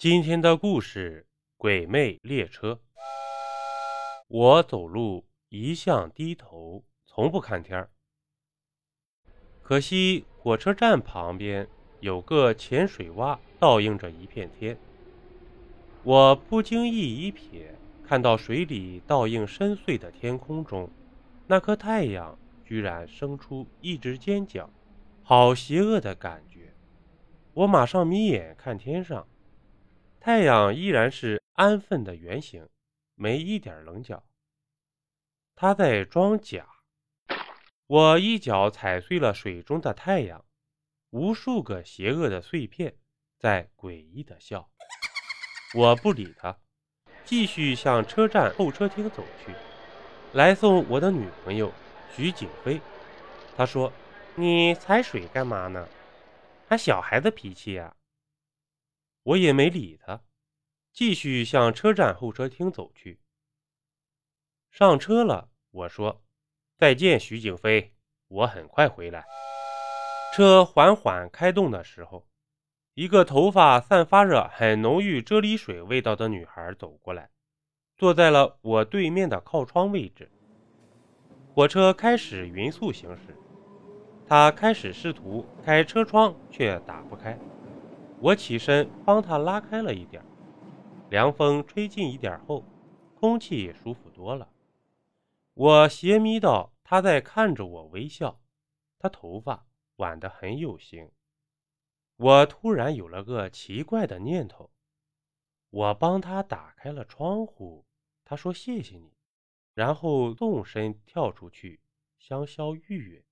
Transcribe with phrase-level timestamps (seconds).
[0.00, 1.26] 今天的故事
[1.58, 2.72] 《鬼魅列车》。
[4.28, 7.90] 我走路一向低头，从不看天儿。
[9.60, 11.68] 可惜火车站旁边
[12.00, 14.74] 有个浅水洼，倒映着一片天。
[16.02, 17.66] 我不经意一瞥，
[18.02, 20.88] 看到水里倒映深邃的天空中，
[21.46, 24.70] 那颗太阳居然生出一只尖角，
[25.22, 26.72] 好邪恶的感觉。
[27.52, 29.26] 我马上眯眼看天上，
[30.20, 32.68] 太阳依然是安分的圆形，
[33.14, 34.22] 没一点棱角。
[35.56, 36.68] 他在装假。
[37.86, 40.44] 我一脚踩碎了水中的太阳，
[41.08, 42.94] 无数个邪恶的碎片
[43.38, 44.70] 在诡异的笑。
[45.74, 46.54] 我不理他，
[47.24, 49.54] 继续向车站候车厅走去，
[50.34, 51.72] 来送我的女朋友
[52.14, 52.78] 徐景飞。
[53.56, 53.90] 他说
[54.36, 55.88] ：“你踩水干嘛呢？
[56.68, 57.96] 还小孩子脾气呀？”
[59.22, 60.22] 我也没理他，
[60.92, 63.20] 继续向车站候车厅走去。
[64.70, 66.22] 上车了，我说。
[66.76, 67.92] 再见，徐景飞，
[68.28, 69.26] 我很快回来。
[70.34, 72.26] 车缓缓开动的时候，
[72.94, 77.28] 一个头发散发着很浓郁啫喱水味道的女孩走过来，
[77.98, 80.30] 坐在了我对面的靠窗位置。
[81.52, 83.36] 火车开始匀速行驶，
[84.26, 87.38] 她开始试图开车窗，却打不开。
[88.22, 90.22] 我起身帮他拉开了一点，
[91.08, 92.62] 凉风吹进一点后，
[93.14, 94.52] 空气也舒服多了。
[95.54, 98.40] 我斜眯到，他在看着我微笑。
[98.98, 101.10] 他头发挽得很有型。
[102.16, 104.70] 我突然有了个奇怪的念头。
[105.70, 107.86] 我帮他打开了窗户。
[108.24, 109.14] 他说：“谢谢你。”
[109.72, 111.80] 然后纵身跳出去，
[112.18, 113.24] 香消玉殒。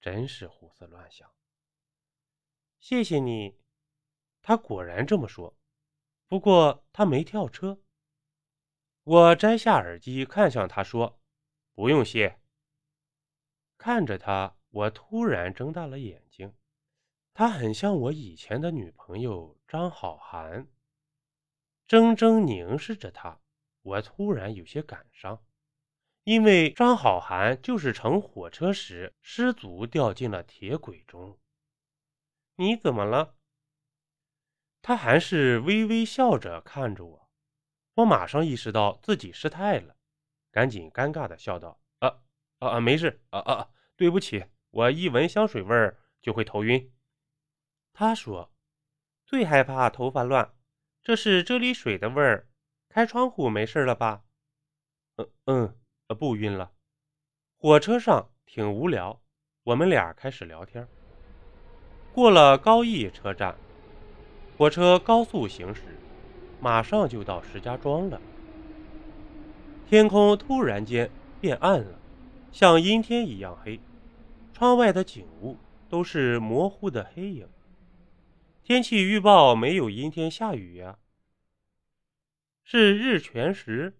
[0.00, 1.30] 真是胡思乱想。
[2.80, 3.63] 谢谢你。
[4.46, 5.56] 他果然这么说。
[6.28, 7.80] 不过他没跳车。
[9.02, 11.18] 我摘下耳机，看向他说。
[11.74, 12.38] 不用谢。
[13.78, 16.54] 看着他，我突然睁大了眼睛。
[17.32, 20.68] 他很像我以前的女朋友张好涵。
[21.88, 23.40] 怔怔凝视着他，
[23.80, 25.42] 我突然有些感伤，
[26.24, 31.38] 因为张好涵就是乘火车时失足掉进了铁轨中。
[32.56, 33.36] 你怎么了？
[34.86, 37.30] 他还是微微笑着看着我。
[37.94, 39.96] 我马上意识到自己失态了。
[40.52, 42.20] 赶紧尴尬的笑道：“啊
[42.58, 46.92] 啊啊，没事，啊啊，对不起，我一闻香水味儿就会头晕。”
[47.94, 48.52] 他说
[49.24, 50.54] ：“最害怕头发乱，
[51.02, 52.46] 这是啫喱水的味儿。
[52.90, 54.24] 开窗户没事了吧
[55.16, 55.80] ？”“嗯嗯，
[56.18, 56.74] 不晕了。”
[57.56, 59.22] 火车上挺无聊，
[59.62, 60.86] 我们俩开始聊天。
[62.12, 63.56] 过了高邑车站，
[64.56, 65.82] 火车高速行驶，
[66.60, 68.20] 马上就到石家庄了。
[69.88, 71.10] 天空突然间
[71.40, 71.98] 变暗了，
[72.52, 73.80] 像阴天一样黑。
[74.52, 75.56] 窗外的景物
[75.88, 77.48] 都是模糊的黑影。
[78.62, 80.98] 天气预报没有阴天下雨呀。
[82.62, 83.98] 是日全食。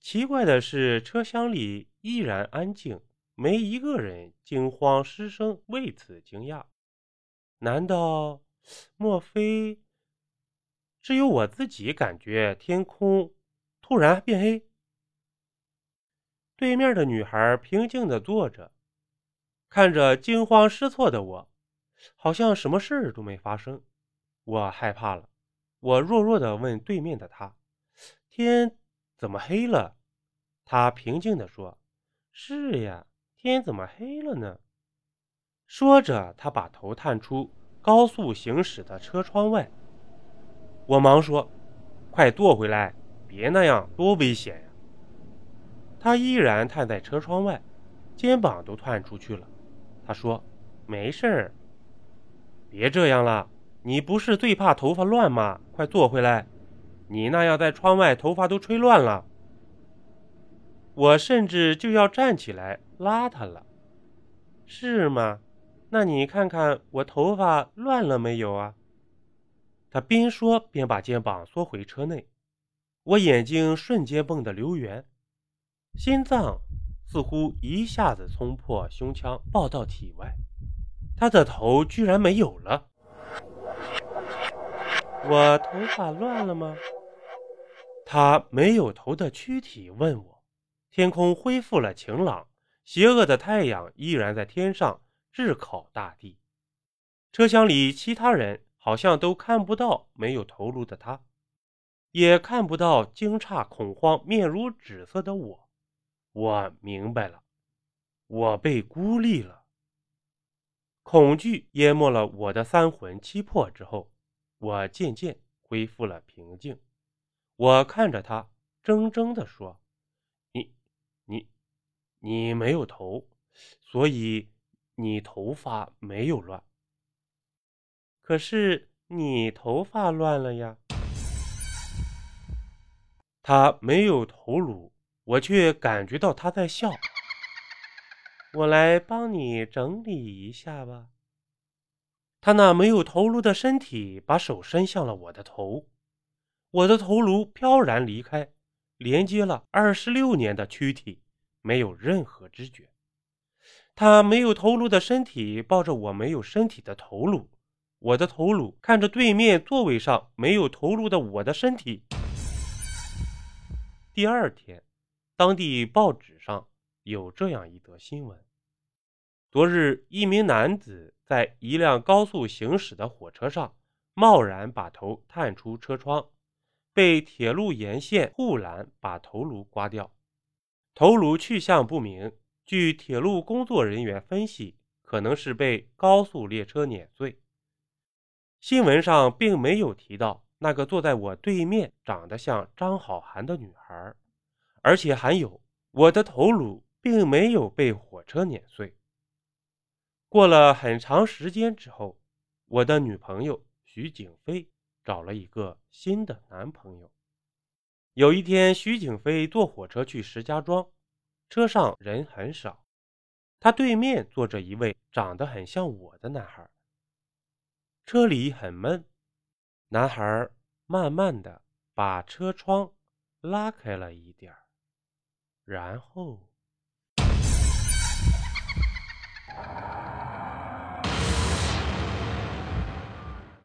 [0.00, 3.00] 奇怪的是，车厢里依然安静，
[3.34, 6.64] 没一个人惊慌失声，为此惊讶。
[7.58, 8.40] 难道？
[8.96, 9.80] 莫非？
[11.02, 13.34] 只有我自己感觉天空
[13.82, 14.66] 突然变黑？
[16.56, 18.72] 对面的女孩平静地坐着，
[19.68, 21.52] 看着惊慌失措的我，
[22.16, 23.84] 好像什么事儿都没发生。
[24.44, 25.28] 我害怕了，
[25.80, 27.56] 我弱弱地问对面的她
[28.30, 28.78] ：“天
[29.16, 29.98] 怎么黑了？”
[30.64, 31.78] 她平静地说
[32.32, 34.60] ：“是呀，天怎么黑了呢？”
[35.66, 37.50] 说着，她把头探出
[37.84, 39.70] 高速行驶的车窗外。
[40.86, 41.50] 我忙说
[42.10, 42.94] ：“快坐回来，
[43.28, 44.68] 别那样，多危险呀！”
[46.00, 47.60] 他依然探在车窗外，
[48.16, 49.46] 肩膀都探出去了。
[50.06, 50.42] 他说
[50.88, 51.52] ：“没事儿，
[52.70, 53.50] 别这样了。
[53.82, 55.60] 你不是最怕头发乱吗？
[55.70, 56.46] 快坐回来。
[57.08, 59.26] 你那样在窗外，头发都吹乱了。
[60.94, 63.66] 我甚至就要站起来拉他了。
[64.64, 65.40] 是吗？
[65.94, 68.74] 那你看看我头发乱了没有啊？”
[69.88, 72.26] 他边说边把肩膀缩回车内。
[73.04, 75.06] 我眼睛瞬间蹦得溜圆。
[75.96, 76.58] 心脏
[77.06, 80.34] 似乎一下子冲破胸腔，爆到体外。
[81.16, 82.88] 他的头居然没有了。
[85.22, 86.76] 我头发乱了吗？
[88.04, 90.42] 他没有头的躯体问我。
[90.90, 92.48] 天空恢复了晴朗，
[92.84, 95.00] 邪恶的太阳依然在天上
[95.34, 96.38] 炙烤大地。
[97.32, 101.24] 车厢里其他人好像都看不到没有头颅的他，
[102.12, 105.68] 也看不到惊诧、恐慌、面如纸色的我。
[106.30, 107.42] 我明白了，
[108.28, 109.64] 我被孤立了。
[111.02, 114.12] 恐惧淹没了我的三魂七魄之后，
[114.58, 116.80] 我渐渐恢复了平静。
[117.56, 118.48] 我看着他，
[118.84, 119.82] 怔怔地说
[120.54, 120.72] ：“你，
[121.24, 121.48] 你，
[122.20, 123.28] 你没有头，
[123.80, 124.48] 所以
[124.96, 126.62] 你头发没有乱。
[128.22, 130.76] 可是你头发乱了呀。”
[133.42, 134.92] 他没有头颅。
[135.26, 136.92] 我却感觉到他在笑。
[138.52, 141.08] 我来帮你整理一下吧。
[142.42, 145.86] 他那没有头颅的身体把手伸向了我的头，
[146.70, 148.52] 我的头颅飘然离开，
[148.98, 151.22] 连接了二十六年的躯体，
[151.62, 152.90] 没有任何知觉。
[153.94, 157.48] 他没有头颅的身体抱着我没有身体的头颅，
[157.98, 162.02] 我的头颅看着对面座位上没有头颅的我的身体。
[164.12, 164.82] 第二天。
[165.36, 166.68] 当地报纸上
[167.02, 168.38] 有这样一则新闻：
[169.50, 173.74] 昨日，一名男子在一辆高速行驶的火车上，
[174.14, 176.28] 贸然把头探出车窗，
[176.92, 180.12] 被铁路沿线护栏把头颅刮掉，
[180.94, 182.30] 头颅去向不明。
[182.64, 187.38] 据铁路工作人员分析，可能是被高速列车碾碎。
[188.58, 194.14] 新闻上并没有提到那个坐在我对面、长得像张好涵的女孩。
[194.80, 198.96] 而且还有，我的头颅并没有被火车碾碎。
[200.28, 202.18] 过了很长时间之后，
[202.66, 204.70] 我的女朋友徐景飞
[205.04, 207.10] 找了一个新的男朋友。
[208.14, 210.86] 有一天，徐景飞坐火车去石家庄，
[211.54, 212.84] 车上人很少，
[213.60, 216.68] 他对面坐着一位长得很像我的男孩。
[218.04, 219.04] 车里很闷，
[219.86, 220.50] 男孩
[220.86, 221.62] 慢慢的
[221.94, 222.92] 把车窗
[223.40, 224.52] 拉开了一点。
[225.64, 226.50] 然后。